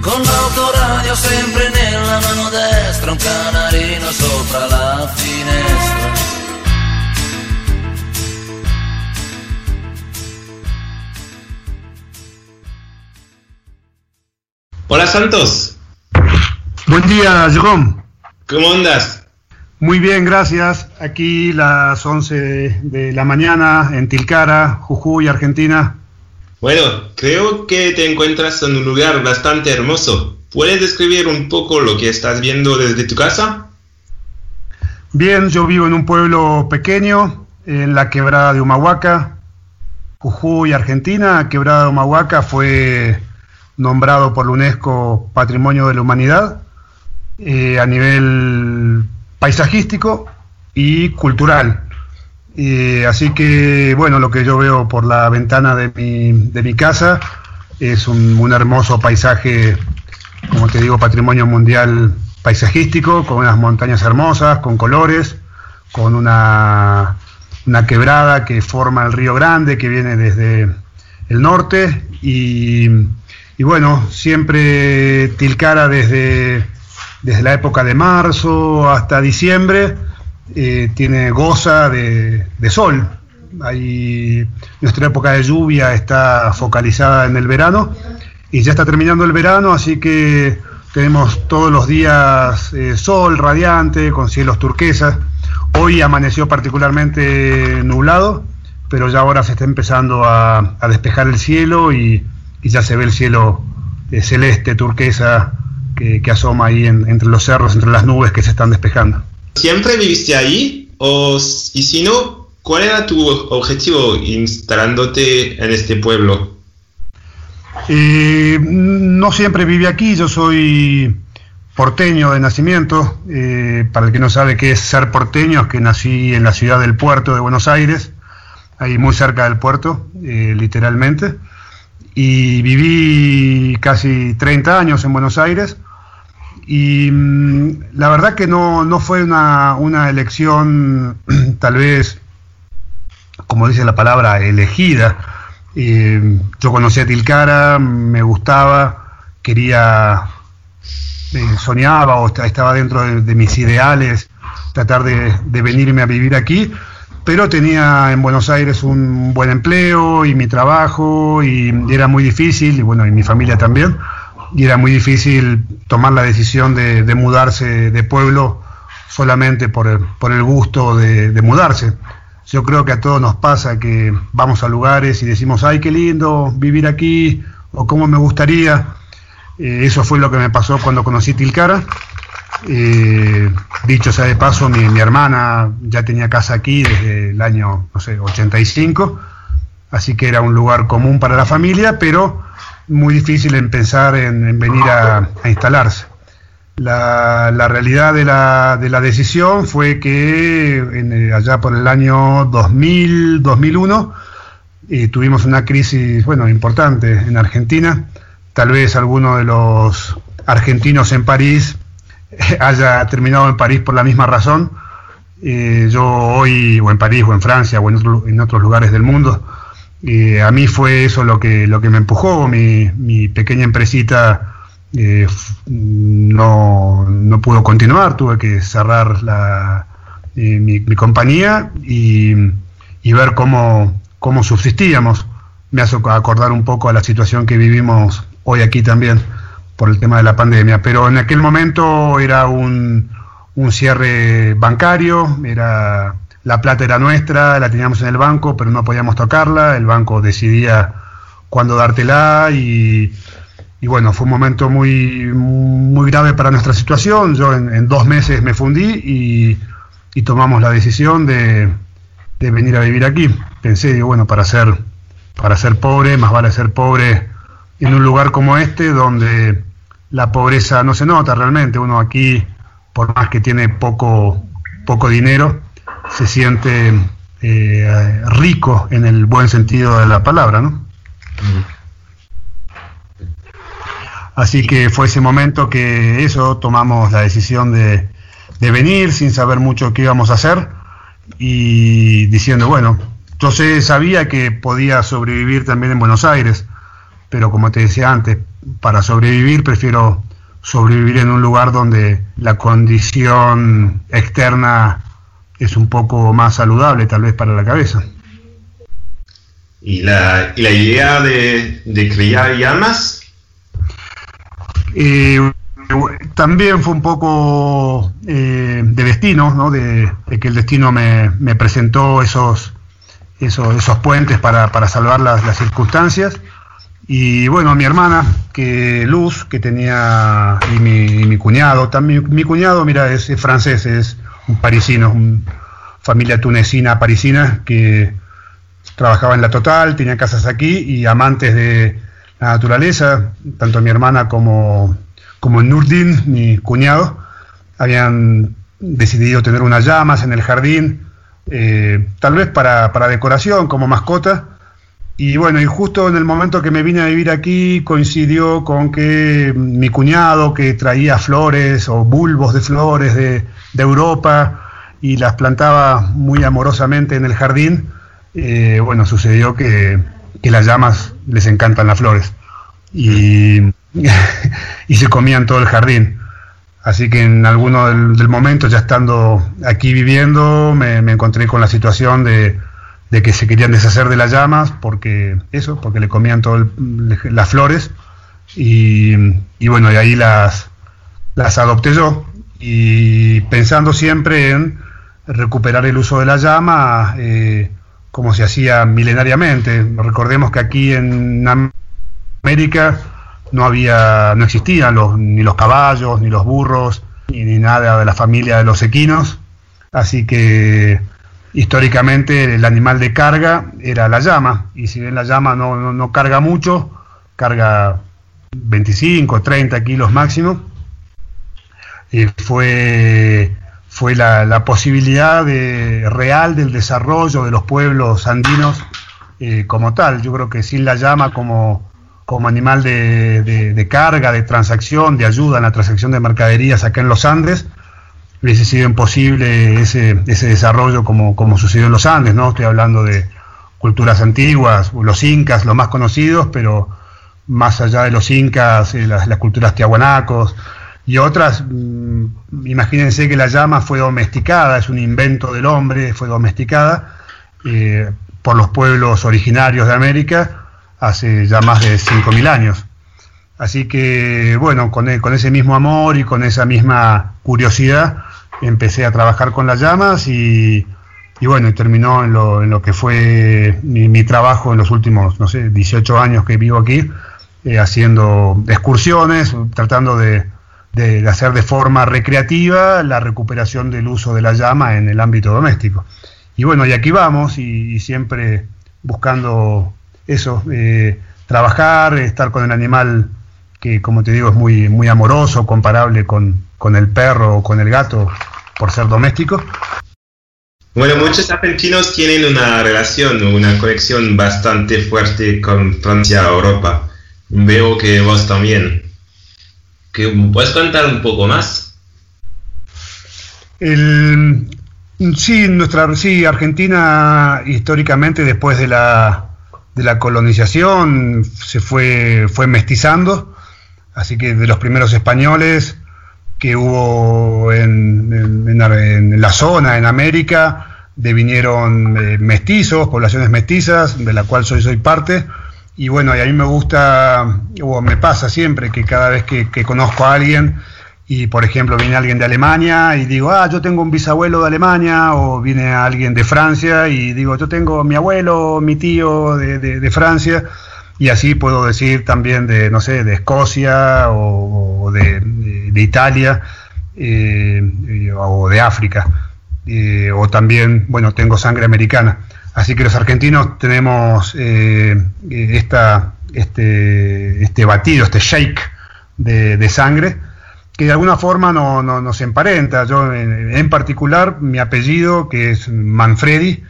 [0.02, 6.10] Con l'autoradio sempre nella mano destra, un canarino sopra la finestra
[14.92, 15.78] Hola Santos.
[16.88, 17.98] Buen día, Jerome.
[18.48, 19.24] ¿Cómo andas?
[19.80, 20.90] Muy bien, gracias.
[21.00, 25.98] Aquí las 11 de la mañana en Tilcara, Jujuy, Argentina.
[26.62, 26.82] Bueno,
[27.16, 30.38] creo que te encuentras en un lugar bastante hermoso.
[30.52, 33.68] ¿Puedes describir un poco lo que estás viendo desde tu casa?
[35.14, 39.38] Bien, yo vivo en un pueblo pequeño, en la quebrada de Humahuaca,
[40.18, 41.48] Jujuy, Argentina.
[41.50, 43.22] Quebrada de Humahuaca fue
[43.78, 46.62] nombrado por la UNESCO Patrimonio de la Humanidad
[47.38, 49.06] eh, a nivel
[49.40, 50.28] paisajístico
[50.74, 51.89] y cultural.
[52.62, 56.74] Eh, así que, bueno, lo que yo veo por la ventana de mi, de mi
[56.74, 57.18] casa
[57.80, 59.78] es un, hermoso paisaje,
[60.50, 65.38] como te digo, patrimonio mundial paisajístico, con unas montañas hermosas, con colores,
[65.94, 67.16] con una,
[67.66, 70.64] una quebrada que forma el río Grande, que viene desde
[71.30, 72.90] el norte, y
[73.58, 76.66] y bueno, siempre Tilcara desde,
[77.22, 79.98] desde la época de marzo hasta diciembre
[80.56, 83.08] eh, tiene goza de, sol.
[84.82, 87.94] Nuestra época de lluvia está focalizada en el verano
[88.52, 90.60] y ya está terminando el verano, así que
[90.94, 95.18] tenemos todos los días eh, sol radiante con cielos turquesas.
[95.74, 98.44] Hoy amaneció particularmente nublado,
[98.90, 102.26] pero ya ahora se está empezando a, despejar el cielo y,
[102.64, 103.62] ya se ve el cielo
[104.12, 105.54] eh, celeste, turquesa,
[105.96, 109.22] que, asoma ahí entre los cerros, entre las nubes que se están despejando.
[109.56, 110.92] ¿Siempre viviste ahí?
[110.98, 116.58] O, y si no, ¿cuál era tu objetivo instalándote en este pueblo?
[117.88, 121.16] Eh, no siempre viví aquí, yo soy
[121.76, 123.20] porteño de nacimiento.
[123.30, 126.52] Eh, para el que no sabe qué es ser porteño, es que nací en la
[126.52, 128.12] ciudad del puerto de Buenos Aires,
[128.78, 131.36] ahí muy cerca del puerto, eh, literalmente.
[132.16, 135.78] Y viví casi 30 años en Buenos Aires.
[136.72, 141.18] Y mm, la verdad que no, no fue una, una elección
[141.60, 142.22] tal vez,
[143.48, 145.18] como dice la palabra, elegida.
[145.76, 150.26] Eh, yo conocí a Tilcara, me gustaba, quería,
[151.34, 154.30] eh, soñaba o estaba dentro de, mis ideales
[154.72, 156.72] tratar de, venirme a vivir aquí,
[157.26, 162.78] pero tenía en Buenos Aires un buen empleo y mi trabajo y, era muy difícil,
[162.78, 163.98] y bueno, y mi familia también,
[164.56, 168.62] y era muy difícil tomar la decisión de, mudarse de pueblo
[169.08, 171.94] solamente por el, gusto de mudarse.
[172.52, 175.92] Yo creo que a todos nos pasa que vamos a lugares y decimos, ay, qué
[175.92, 178.88] lindo vivir aquí, o cómo me gustaría.
[179.60, 181.84] Eh, eso fue lo que me pasó cuando conocí Tilcara.
[182.68, 183.54] Eh,
[183.86, 188.20] dicho sea de paso, mi, hermana ya tenía casa aquí desde el año, no sé,
[188.20, 189.20] 85,
[189.92, 192.42] así que era un lugar común para la familia, pero
[192.90, 196.06] muy difícil en pensar en, venir a instalarse.
[196.80, 201.86] La, la realidad de la, de la, decisión fue que en, eh, allá por el
[201.86, 204.14] año 2000, 2001
[204.90, 208.06] eh, tuvimos una crisis bueno, importante en Argentina.
[208.54, 211.76] Tal vez alguno de los argentinos en París
[212.62, 214.72] haya terminado en París por la misma razón.
[215.44, 219.46] Eh, yo hoy, o en París, o en Francia, o en otros lugares del mundo,
[220.02, 222.48] a mí fue eso lo que, lo que me empujó.
[222.48, 224.56] Mi, mi pequeña empresita
[224.98, 225.28] eh,
[225.68, 229.86] no, no, pudo continuar, tuve que cerrar la,
[230.36, 232.34] eh, mi, compañía y,
[233.04, 235.28] ver cómo, cómo, subsistíamos.
[235.72, 239.22] Me hace acordar un poco a la situación que vivimos hoy aquí también
[239.76, 243.12] por el tema de la pandemia, pero en aquel momento era un,
[243.56, 248.84] un cierre bancario, era la plata era nuestra, la teníamos en el banco, pero no
[248.84, 250.94] podíamos tocarla, el banco decidía
[251.50, 253.14] cuándo dártela y
[253.82, 257.36] y bueno, fue un momento muy, muy grave para nuestra situación.
[257.36, 259.58] Yo en, dos meses me fundí
[260.14, 261.72] y, tomamos la decisión de,
[262.40, 263.34] venir a vivir aquí.
[263.62, 264.78] Pensé, digo, bueno, para ser,
[265.36, 267.30] para ser pobre, más vale ser pobre
[267.80, 269.64] en un lugar como este, donde
[270.12, 271.80] la pobreza no se nota realmente.
[271.80, 272.46] Uno aquí,
[272.92, 274.44] por más que tiene poco,
[274.86, 275.62] poco dinero,
[276.10, 276.94] se siente
[277.42, 280.86] eh, rico en el buen sentido de la palabra, ¿no?
[284.36, 288.08] Así que fue ese momento que eso, tomamos la decisión de,
[288.60, 290.70] venir sin saber mucho qué íbamos a hacer
[291.38, 292.98] y diciendo, bueno,
[293.40, 296.66] yo sé, sabía que podía sobrevivir también en Buenos Aires,
[297.30, 298.38] pero como te decía antes,
[298.80, 300.24] para sobrevivir prefiero
[300.62, 305.04] sobrevivir en un lugar donde la condición externa
[305.60, 308.04] es un poco más saludable tal vez para la cabeza.
[309.82, 313.20] ¿Y la, idea de, de criar llamas
[314.96, 315.52] eh,
[316.36, 319.72] también fue un poco eh, de destino, ¿no?
[319.72, 322.74] de, que el destino me, presentó esos,
[323.40, 326.40] esos, esos puentes para, para salvar las, las, circunstancias.
[327.08, 332.86] Y bueno, mi hermana, que Luz, que tenía, y mi, mi cuñado, también mi cuñado,
[332.86, 334.18] mira, es, francés, es
[334.50, 335.40] un parisino, una
[336.02, 338.14] familia tunecina parisina que
[338.96, 342.00] trabajaba en la Total, tenía casas aquí y amantes de,
[342.40, 344.98] la naturaleza, tanto mi hermana como,
[345.40, 347.18] como Nurdin, mi cuñado,
[347.78, 351.06] habían decidido tener unas llamas en el jardín,
[351.52, 354.46] eh, tal vez para, para, decoración, como mascota.
[355.18, 358.90] Y bueno, y justo en el momento que me vine a vivir aquí coincidió con
[358.90, 364.70] que mi cuñado, que traía flores o bulbos de flores de, de Europa
[365.02, 367.90] y las plantaba muy amorosamente en el jardín,
[368.34, 370.00] eh, bueno, sucedió que
[370.42, 372.34] que las llamas les encantan las flores
[372.94, 373.60] y,
[374.88, 376.20] y se comían todo el jardín.
[376.82, 382.24] Así que en alguno del, momento, ya estando aquí viviendo, me, encontré con la situación
[382.24, 382.58] de,
[383.12, 386.68] de que se querían deshacer de las llamas porque eso, porque le comían todas
[387.26, 387.92] las flores
[388.56, 389.14] y,
[389.68, 390.70] bueno, y ahí las,
[391.36, 392.26] las adopté yo
[392.60, 394.80] y pensando siempre en
[395.28, 397.72] recuperar el uso de la llama eh,
[398.12, 399.86] como se hacía milenariamente.
[399.98, 401.48] Recordemos que aquí en
[402.44, 403.00] América
[403.52, 408.06] no había, no existían los, ni los caballos, ni los burros, ni, ni nada de
[408.06, 409.40] la familia de los equinos,
[409.92, 411.02] así que
[411.54, 416.12] históricamente el animal de carga era la llama, y si bien la llama no, no,
[416.12, 416.92] carga mucho,
[417.36, 418.02] carga
[418.56, 420.69] 25, 30 kilos máximo,
[422.12, 423.56] eh, fue,
[423.88, 428.84] fue la, posibilidad de, real del desarrollo de los pueblos andinos
[429.40, 430.22] eh, como tal.
[430.22, 431.90] Yo creo que sin la llama como,
[432.26, 437.02] como animal de, de, carga, de transacción, de ayuda en la transacción de mercaderías acá
[437.02, 437.68] en los Andes,
[438.42, 442.50] hubiese sido imposible ese, ese desarrollo como, como sucedió en los Andes, ¿no?
[442.50, 443.28] Estoy hablando de
[443.80, 446.90] culturas antiguas, los incas, los más conocidos, pero
[447.48, 450.56] más allá de los incas, eh, las, culturas tiahuanacos
[451.10, 452.26] y otras, mm,
[452.66, 457.16] imagínense que la llama fue domesticada, es un invento del hombre, fue domesticada
[457.66, 458.12] eh,
[458.44, 460.68] por los pueblos originarios de América
[461.00, 462.86] hace ya más de 5.000 años.
[463.58, 468.26] Así que, bueno, con, e, con ese mismo amor y con esa misma curiosidad,
[468.62, 470.86] empecé a trabajar con las llamas y,
[471.40, 475.48] y bueno, terminó en lo, en lo que fue mi, trabajo en los últimos, no
[475.48, 477.10] sé, 18 años que vivo aquí,
[477.66, 480.46] eh, haciendo excursiones, tratando de,
[480.94, 485.54] de, hacer de forma recreativa la recuperación del uso de la llama en el ámbito
[485.54, 486.06] doméstico.
[486.56, 488.66] Y bueno, y aquí vamos y, siempre
[489.04, 489.94] buscando
[490.28, 493.30] eso, eh, trabajar, estar con el animal
[493.80, 497.80] que como te digo es muy, muy amoroso, comparable con, con el perro o con
[497.80, 498.30] el gato
[498.78, 499.64] por ser doméstico.
[500.96, 507.10] Bueno, muchos argentinos tienen una relación, una conexión bastante fuerte con Francia, Europa.
[507.48, 509.09] Veo que vos también.
[510.20, 511.96] ¿Que ¿Puedes contar un poco más?
[513.80, 519.52] sí, nuestra, Argentina históricamente después de la,
[519.96, 523.56] de la colonización se fue, fue mestizando,
[524.14, 525.96] así que de los primeros españoles
[526.58, 534.44] que hubo en, en, la zona, en América, devinieron eh, mestizos, poblaciones mestizas, de la
[534.44, 535.46] cual soy, soy parte.
[536.00, 539.84] Y bueno, y a mí me gusta, o me pasa siempre que cada vez que,
[539.84, 540.78] conozco a alguien,
[541.28, 544.68] y por ejemplo viene alguien de Alemania y digo, ah, yo tengo un bisabuelo de
[544.68, 549.78] Alemania, o viene alguien de Francia y digo, yo tengo mi abuelo, mi tío de,
[549.78, 550.64] de Francia
[551.20, 556.62] y así puedo decir también de, no sé, de Escocia o, de, Italia
[557.18, 559.52] eh, o de África.
[559.86, 562.40] Eh, o también, bueno, tengo sangre americana.
[562.80, 568.80] Así que los argentinos tenemos eh, esta, este, este batido, este shake
[569.36, 570.38] de, sangre,
[570.96, 573.04] que de alguna forma no, nos emparenta.
[573.04, 576.82] Yo, en particular, mi apellido, que es Manfredi,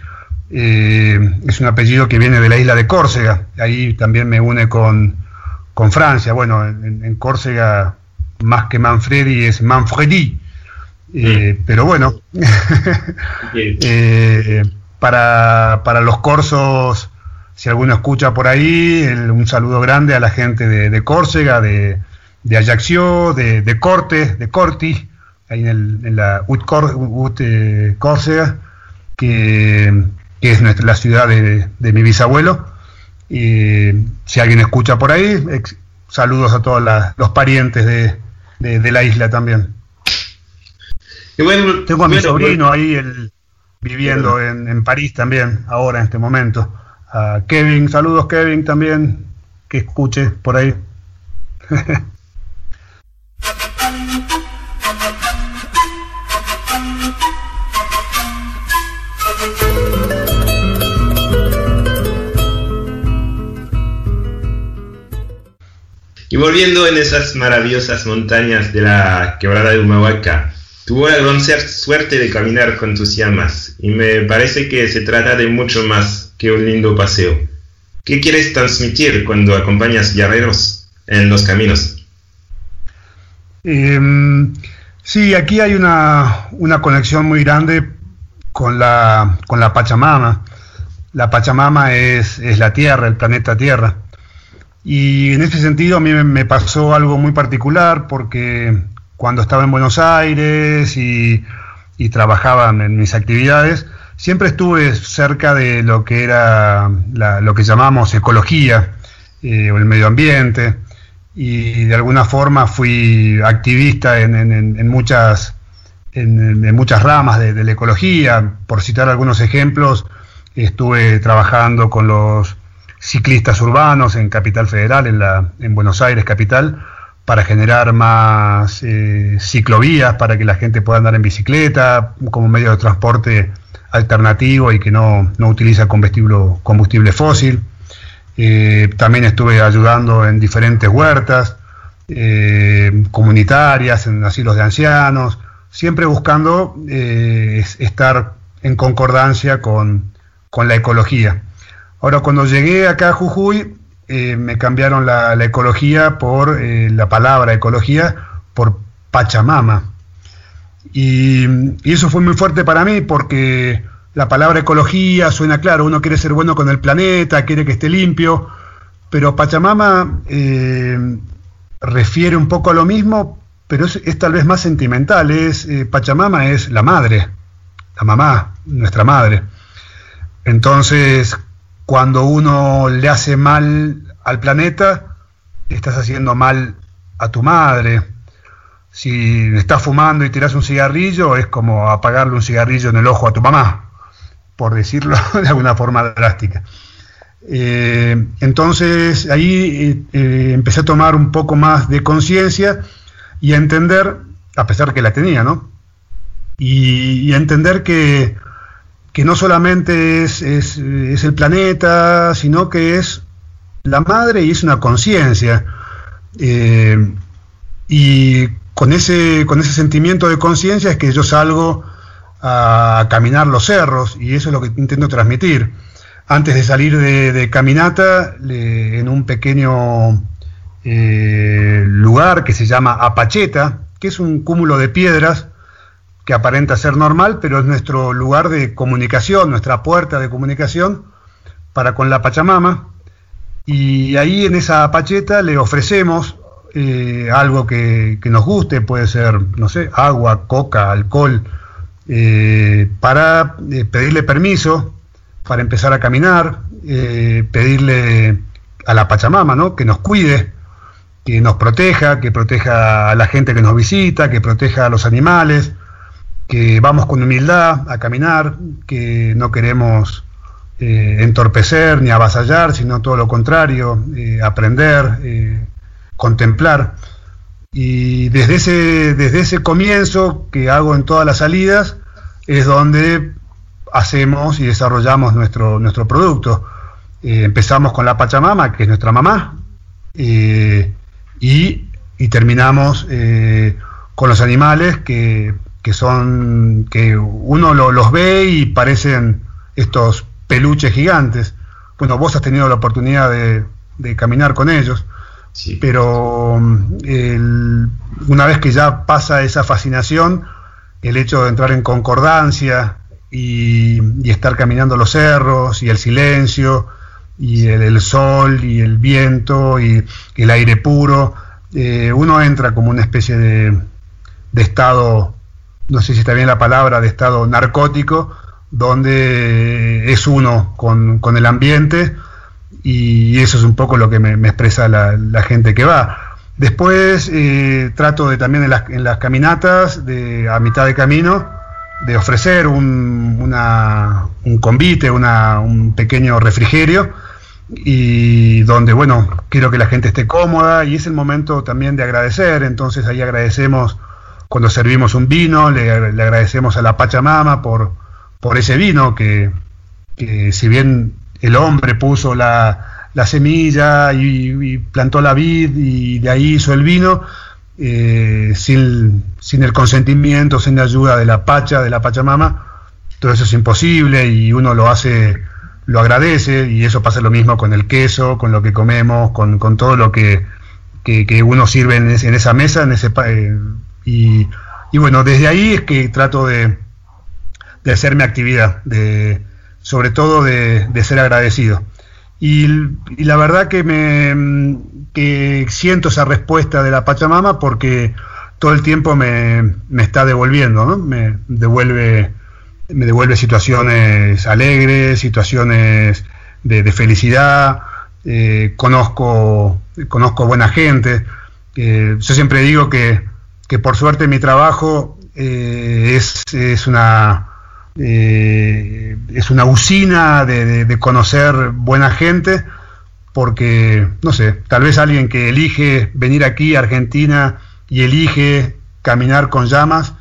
[0.52, 4.69] eh, es un apellido que viene de la isla de Córcega, ahí también me une
[4.69, 5.15] con,
[5.89, 6.34] Francia.
[6.34, 7.95] Bueno, en, Córcega
[8.43, 10.39] más que Manfredi es Manfredi,
[11.15, 11.63] eh, mm.
[11.65, 12.21] pero bueno,
[14.99, 17.09] para, para, los corsos,
[17.55, 21.99] si alguno escucha por ahí, un saludo grande a la gente de, Córcega, de,
[22.43, 25.09] de Ajaccio, de, de Corte, de Corti,
[25.49, 26.63] ahí en, la Ut,
[27.99, 28.57] Córcega,
[29.17, 30.05] que
[30.41, 32.65] que es nuestra, la ciudad de, mi bisabuelo.
[33.29, 33.91] Y
[34.25, 35.43] si alguien escucha por ahí,
[36.07, 36.81] saludos a todos
[37.17, 37.85] los parientes
[38.59, 39.73] de, la isla también.
[41.35, 43.31] Tengo a mi sobrino ahí el,
[43.81, 46.73] viviendo en, en, París también, ahora en este momento.
[47.11, 49.25] A Kevin, saludos Kevin también,
[49.67, 50.75] que escuche por ahí.
[66.31, 70.53] Y volviendo en esas maravillosas montañas de la quebrada de Humahuaca,
[70.89, 75.36] tuvo la gran suerte de caminar con tus llamas y me parece que se trata
[75.36, 77.39] de mucho más que un lindo paseo.
[78.04, 82.08] ¿Qué quieres transmitir cuando acompañas guerreros en los caminos?
[83.63, 84.52] Em,
[85.04, 87.88] sí, aquí hay una, una, conexión muy grande
[88.52, 90.43] con la, con la Pachamama.
[91.13, 93.97] La Pachamama es, es la Tierra, el planeta Tierra.
[94.84, 98.75] Y en ese sentido a mí me pasó algo muy particular porque
[99.19, 101.43] cuando estaba en Buenos Aires y,
[102.10, 106.89] trabajaba en mis actividades, siempre estuve cerca de lo que era
[107.41, 108.93] lo que llamamos ecología
[109.43, 110.77] eh, o el medio ambiente
[111.36, 115.53] y de alguna forma fui activista en, muchas
[116.13, 118.53] en, muchas ramas de, la ecología.
[118.67, 120.05] Por citar algunos ejemplos,
[120.55, 122.55] estuve trabajando con los
[122.99, 126.82] ciclistas urbanos en Capital Federal, en, la, en Buenos Aires capital,
[127.29, 132.71] para generar más eh, ciclovías, para que la gente pueda andar en bicicleta como medio
[132.71, 133.51] de transporte
[133.91, 137.61] alternativo y que no, no utiliza combustible, fósil.
[138.35, 141.55] Eh, también estuve ayudando en diferentes huertas
[142.07, 145.37] eh, comunitarias, en asilos de ancianos,
[145.69, 150.13] siempre buscando estar en concordancia con,
[150.57, 151.43] la ecología.
[152.01, 153.75] Ahora, cuando llegué acá a Jujuy,
[154.09, 158.15] me cambiaron la, ecología por la palabra ecología
[158.53, 158.79] por
[159.11, 159.83] Pachamama.
[160.93, 161.45] Y,
[161.83, 166.33] eso fue muy fuerte para mí porque la palabra ecología suena claro, uno quiere ser
[166.33, 168.49] bueno con el planeta, quiere que esté limpio,
[169.09, 171.17] pero Pachamama eh,
[171.81, 175.31] refiere un poco a lo mismo, pero es, tal vez más sentimental.
[175.31, 177.29] Es, eh, Pachamama es la madre,
[177.95, 179.43] la mamá, nuestra madre.
[180.45, 181.37] Entonces,
[181.89, 185.15] cuando uno le hace mal al planeta,
[185.69, 186.75] estás haciendo mal
[187.17, 188.04] a tu madre
[188.91, 193.28] si estás fumando y tiras un cigarrillo, es como apagarle un cigarrillo en el ojo
[193.28, 193.89] a tu mamá,
[194.56, 196.62] por decirlo de alguna forma drástica.
[197.49, 202.82] Eh, entonces ahí eh, empecé a tomar un poco más de conciencia
[203.41, 204.15] y a entender,
[204.56, 205.71] a pesar que la tenía, ¿no?
[206.60, 208.38] Y, a entender que,
[209.23, 210.41] no solamente es,
[210.77, 213.23] el planeta, sino que es
[213.84, 215.65] la madre y es una conciencia.
[216.38, 217.13] Eh,
[217.88, 221.84] y con ese, con ese sentimiento de conciencia es que yo salgo
[222.41, 225.71] a caminar los cerros y eso es lo que intento transmitir.
[226.27, 230.23] Antes de salir de, caminata, en un pequeño
[230.84, 235.47] eh, lugar que se llama Apacheta, que es un cúmulo de piedras
[236.29, 241.05] que aparenta ser normal, pero es nuestro lugar de comunicación, nuestra puerta de comunicación
[241.73, 242.89] para con la Pachamama.
[243.65, 246.37] Y ahí en esa Apacheta le ofrecemos
[246.75, 251.41] eh, algo que, nos guste, puede ser, no sé, agua, coca, alcohol,
[252.07, 254.93] eh, para eh, pedirle permiso
[255.47, 256.59] para empezar a caminar,
[257.51, 258.39] pedirle
[258.85, 259.75] a la Pachamama, ¿no?
[259.75, 260.51] Que nos cuide,
[261.25, 265.07] que nos proteja, que proteja a la gente que nos visita, que proteja a los
[265.07, 265.73] animales,
[266.49, 270.25] que vamos con humildad a caminar, que no queremos
[270.79, 274.03] entorpecer ni avasallar, sino todo lo contrario,
[274.43, 275.67] aprender,
[276.15, 276.95] contemplar.
[277.71, 281.97] Y desde ese, desde ese comienzo que hago en todas las salidas
[282.47, 283.33] es donde
[283.93, 286.65] hacemos y desarrollamos nuestro, nuestro producto.
[287.21, 289.55] Eh, empezamos con la Pachamama, que es nuestra mamá,
[290.13, 290.93] eh,
[291.39, 291.89] y,
[292.29, 293.77] terminamos eh,
[294.15, 295.53] con los animales que,
[295.93, 299.43] son, que uno los ve y parecen
[299.75, 301.55] estos peluches gigantes.
[301.97, 303.65] Bueno, vos has tenido la oportunidad de,
[303.97, 305.05] de caminar con ellos.
[305.81, 310.45] Pero una vez que ya pasa esa fascinación,
[311.01, 312.97] el hecho de entrar en concordancia
[313.31, 316.87] y, estar caminando los cerros y el silencio
[317.37, 321.33] y el, sol y el viento y el aire puro,
[321.73, 323.81] eh, uno entra como una especie de,
[324.55, 325.35] estado,
[325.89, 328.36] no sé si está bien la palabra, de estado narcótico,
[328.71, 332.15] donde es uno con, con el ambiente
[332.84, 336.37] y eso es un poco lo que me, expresa la, gente que va.
[336.58, 341.50] Después eh, trato de también en las, caminatas, de, a mitad de camino,
[342.06, 343.54] de ofrecer un,
[344.44, 347.13] un convite, un pequeño refrigerio,
[347.69, 352.04] y donde, bueno, quiero que la gente esté cómoda y es el momento también de
[352.04, 353.98] agradecer, entonces ahí agradecemos
[354.50, 357.93] cuando servimos un vino, le, agradecemos a la Pachamama por,
[358.39, 359.52] por ese vino que,
[360.17, 366.56] que si bien el hombre puso la, semilla y, plantó la vid y de ahí
[366.56, 367.21] hizo el vino,
[367.77, 372.65] eh, sin, el consentimiento, sin la ayuda de la Pacha, de la Pachamama,
[373.19, 375.43] todo eso es imposible y uno lo hace,
[375.85, 379.60] lo agradece y eso pasa lo mismo con el queso, con lo que comemos, con,
[379.77, 380.45] todo lo que,
[381.43, 383.58] uno sirve en, esa mesa, en ese eh,
[384.91, 386.77] y, bueno, desde ahí es que trato de,
[387.83, 389.41] de hacer mi actividad, de,
[389.81, 391.83] sobre todo de, ser agradecido.
[392.39, 392.67] Y,
[393.17, 394.77] la verdad que me
[395.13, 398.13] que siento esa respuesta de la Pachamama porque
[398.60, 402.31] todo el tiempo me, está devolviendo, me devuelve
[402.89, 406.25] me devuelve situaciones alegres, situaciones
[406.63, 407.81] de, felicidad,
[408.25, 411.23] eh, conozco, conozco buena gente.
[411.75, 413.29] Eh, yo siempre digo que,
[413.69, 417.45] que, por suerte mi trabajo eh, es, es, una
[417.95, 422.63] es una usina de, de, conocer buena gente
[423.33, 427.59] porque, no sé, tal vez alguien que elige venir aquí a Argentina
[427.89, 430.13] y elige caminar con llamas,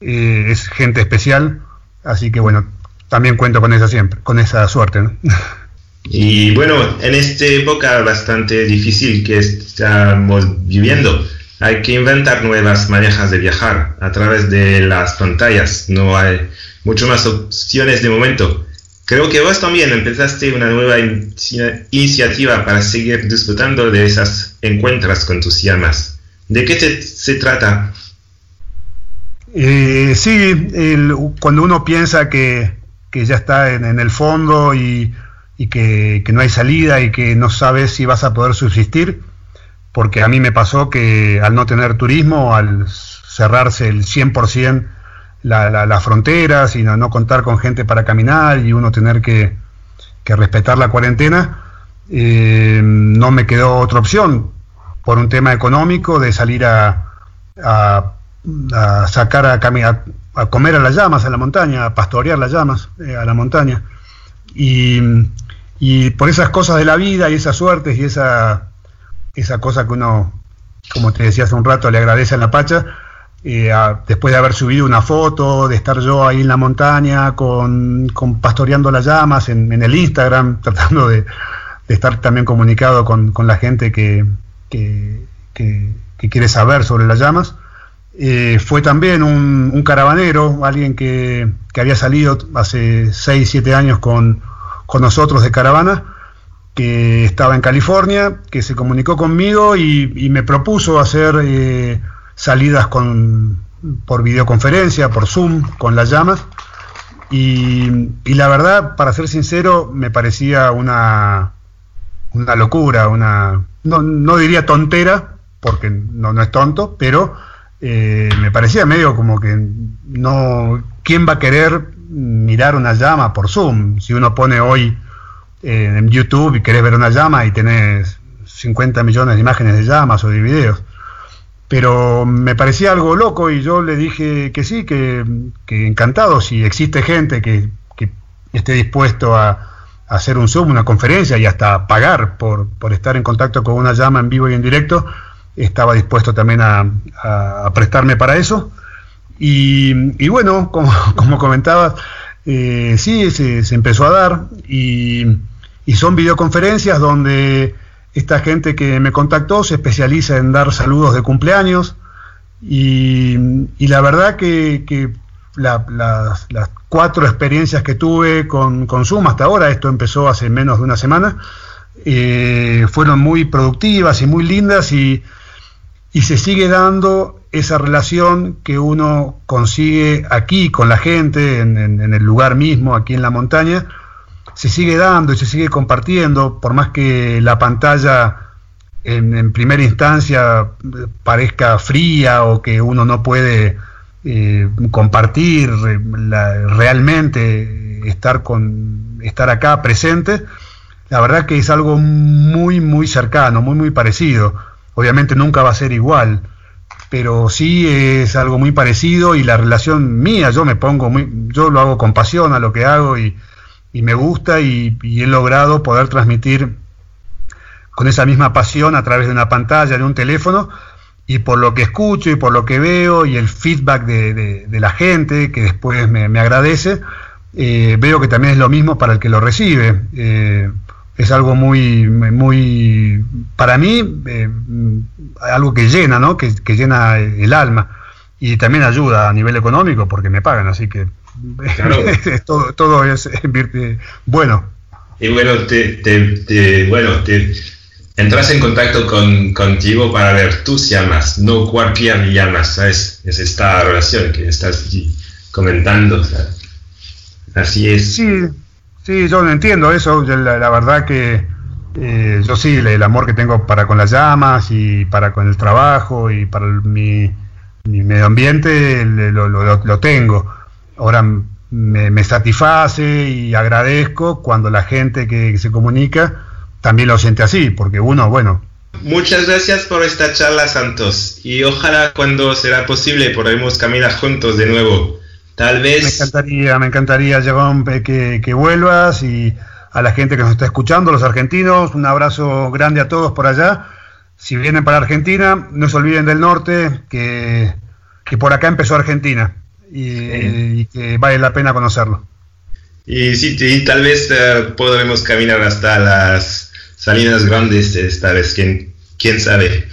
[0.00, 1.62] es gente especial
[2.04, 2.66] Así que bueno,
[3.08, 5.00] también cuento con esa siempre, con esa suerte.
[6.04, 11.24] Y bueno, en esta época bastante difícil que estamos viviendo,
[11.62, 15.84] hay que inventar nuevas maneras de viajar a través de las pantallas.
[15.88, 16.50] No hay
[16.82, 18.66] mucho más opciones de momento.
[19.04, 25.40] Creo que vos también empezaste una nueva iniciativa para seguir disfrutando de esas encuentras con
[25.40, 26.18] tus llamas.
[26.48, 27.92] ¿De qué se trata?
[29.54, 30.66] Eh, sí,
[31.38, 32.72] cuando uno piensa que,
[33.12, 35.14] ya está en, el fondo y,
[35.70, 39.20] que, no hay salida y que no sabes si vas a poder subsistir,
[39.92, 44.86] porque a mí me pasó que al no tener turismo, al cerrarse el 100%
[45.42, 49.56] la, las fronteras y no, contar con gente para caminar y uno tener que,
[50.24, 51.62] respetar la cuarentena,
[52.08, 54.50] eh, no me quedó otra opción
[55.04, 57.08] por un tema económico de salir a
[58.74, 62.52] a sacar a, a, a, comer a las llamas a la montaña, a pastorear las
[62.52, 63.82] llamas eh, a la montaña.
[64.54, 65.00] Y,
[65.78, 68.68] y, por esas cosas de la vida y esas suertes y esa,
[69.34, 70.32] esa cosa que uno,
[70.92, 72.86] como te decía hace un rato, le agradece a la Pacha,
[73.44, 73.72] eh,
[74.06, 78.40] después de haber subido una foto, de estar yo ahí en la montaña con, con
[78.40, 81.24] pastoreando las llamas en, el Instagram, tratando de,
[81.88, 84.24] estar también comunicado con, con la gente que,
[84.70, 85.26] que,
[86.30, 87.56] quiere saber sobre las llamas.
[88.14, 94.42] Eh, fue también un, caravanero, alguien que, había salido hace 6, 7 años con,
[95.00, 96.11] nosotros de caravana,
[96.74, 102.00] que estaba en California, que se comunicó conmigo y, me propuso hacer eh,
[102.34, 103.62] salidas con,
[104.06, 106.44] por videoconferencia, por Zoom, con las llamas.
[107.30, 111.52] Y, la verdad, para ser sincero, me parecía una,
[112.32, 117.34] una locura, una no, no diría tontera, porque no, no es tonto, pero
[117.80, 119.56] eh, me parecía medio como que
[120.06, 123.98] no, ¿quién va a querer mirar una llama por Zoom?
[124.00, 124.96] Si uno pone hoy
[125.62, 130.24] en YouTube y querés ver una llama y tenés 50 millones de imágenes de llamas
[130.24, 130.82] o de videos.
[131.68, 135.24] Pero me parecía algo loco y yo le dije que sí, que,
[135.68, 137.70] encantado, si existe gente que,
[138.52, 139.70] esté dispuesto a,
[140.08, 143.94] hacer un Zoom, una conferencia y hasta pagar por, por estar en contacto con una
[143.94, 145.06] llama en vivo y en directo,
[145.56, 148.70] estaba dispuesto también a, prestarme para eso.
[149.38, 151.94] Y, bueno, como, como comentabas,
[152.44, 155.24] eh, sí, se, empezó a dar y,
[155.94, 157.74] son videoconferencias donde
[158.14, 161.96] esta gente que me contactó se especializa en dar saludos de cumpleaños.
[162.60, 163.36] Y,
[163.78, 165.12] la verdad que,
[165.56, 166.40] las,
[166.88, 170.96] cuatro experiencias que tuve con, con Zoom hasta ahora, esto empezó hace menos de una
[170.96, 171.38] semana,
[172.04, 175.22] eh, fueron muy productivas y muy lindas y,
[176.12, 182.22] y se sigue dando esa relación que uno consigue aquí con la gente, en, el
[182.22, 183.86] lugar mismo, aquí en la montaña,
[184.62, 188.50] se sigue dando y se sigue compartiendo, por más que la pantalla
[189.02, 190.68] en, primera instancia
[191.24, 193.76] parezca fría o que uno no puede
[194.22, 195.68] eh, compartir
[196.68, 200.44] realmente, estar, con, estar acá presente,
[201.08, 204.54] la verdad que es algo muy, muy cercano, muy, muy parecido.
[204.94, 206.42] Obviamente nunca va a ser igual,
[207.10, 211.68] pero sí es algo muy parecido y la relación mía, yo me pongo muy, yo
[211.68, 213.36] lo hago con pasión a lo que hago y,
[214.00, 216.76] me gusta y, he logrado poder transmitir
[217.90, 220.70] con esa misma pasión a través de una pantalla, de un teléfono,
[221.26, 224.90] y por lo que escucho y por lo que veo y el feedback de, la
[224.90, 227.00] gente que después me, agradece,
[227.54, 230.00] eh, veo que también es lo mismo para el que lo recibe.
[230.16, 230.70] Eh,
[231.16, 233.24] es algo muy, muy,
[233.56, 234.48] para mí, eh,
[235.40, 236.36] algo que llena, ¿no?
[236.36, 237.90] Que, llena el alma
[238.40, 241.06] y también ayuda a nivel económico porque me pagan, así que
[242.46, 243.28] todo, todo es
[244.26, 244.70] bueno.
[245.20, 247.54] Y bueno, te, bueno, te
[248.16, 253.20] entras en contacto con, contigo para ver tus llamas, no cualquier llamas, ¿sabes?
[253.24, 254.88] Es esta relación que estás
[255.52, 256.22] comentando,
[257.54, 258.16] Así es.
[258.16, 258.48] Sí,
[259.02, 260.22] Sí, yo entiendo eso.
[260.22, 261.44] La, verdad que
[261.96, 265.56] eh, yo sí, el, amor que tengo para con las llamas y para con el
[265.56, 267.30] trabajo y para mi,
[267.84, 270.48] medio ambiente lo, tengo.
[270.96, 271.24] Ahora
[271.72, 276.44] me, satisface y agradezco cuando la gente que, se comunica
[276.80, 278.62] también lo siente así, porque uno, bueno.
[279.02, 284.66] Muchas gracias por esta charla, Santos, y ojalá cuando será posible podremos caminar juntos de
[284.66, 285.18] nuevo.
[285.54, 286.02] Tal vez...
[286.02, 289.56] Me encantaría, me encantaría, Jerome, que, que vuelvas y
[289.92, 293.46] a la gente que nos está escuchando, los argentinos, un abrazo grande a todos por
[293.46, 293.86] allá.
[294.36, 297.74] Si vienen para Argentina, no se olviden del norte, que,
[298.24, 299.61] que por acá empezó Argentina
[299.92, 302.24] y, que vale la pena conocerlo.
[303.06, 309.40] Y sí, tal vez uh, podremos caminar hasta las Salinas Grandes esta vez, ¿quién, quién
[309.40, 309.88] sabe.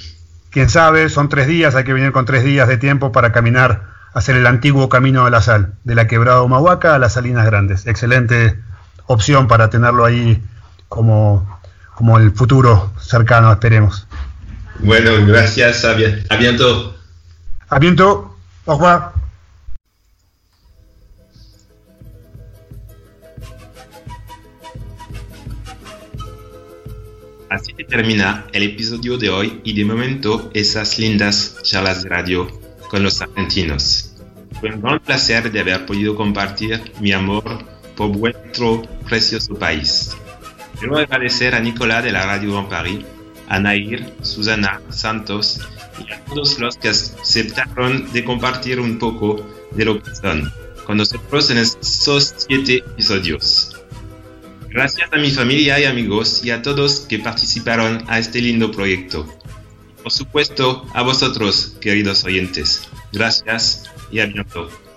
[0.51, 3.87] Quién sabe, son tres días, hay que venir con tres días de tiempo para caminar,
[4.13, 7.85] hacer el antiguo camino de la sal, de la quebrada Humahuaca a las Salinas Grandes.
[7.87, 8.57] Excelente
[9.07, 10.41] opción para tenerlo ahí
[10.87, 11.59] como,
[11.95, 14.07] como el futuro cercano, esperemos.
[14.79, 16.95] Bueno, gracias, a, a bientôt.
[17.69, 19.18] A bientôt, au revoir.
[27.49, 32.47] Así termina el episodio de hoy y de momento esas lindas charlas de radio
[32.89, 34.13] con los argentinos.
[34.59, 37.43] Fue un gran placer de haber podido compartir mi amor
[37.95, 40.15] por vuestro precioso país.
[40.77, 43.05] Quiero agradecer a Nicolás de la Radio Grand Paris,
[43.47, 45.59] a Nair, Susana, Santos
[46.07, 50.51] y a todos los que aceptaron de compartir un poco de lo que son
[50.85, 53.68] con nosotros en estos siete episodios.
[54.69, 59.25] Gracias a mi familia y amigos y a todos que participaron a este lindo proyecto.
[60.03, 62.87] Por supuesto, a vosotros, queridos oyentes.
[63.11, 64.88] Gracias y a.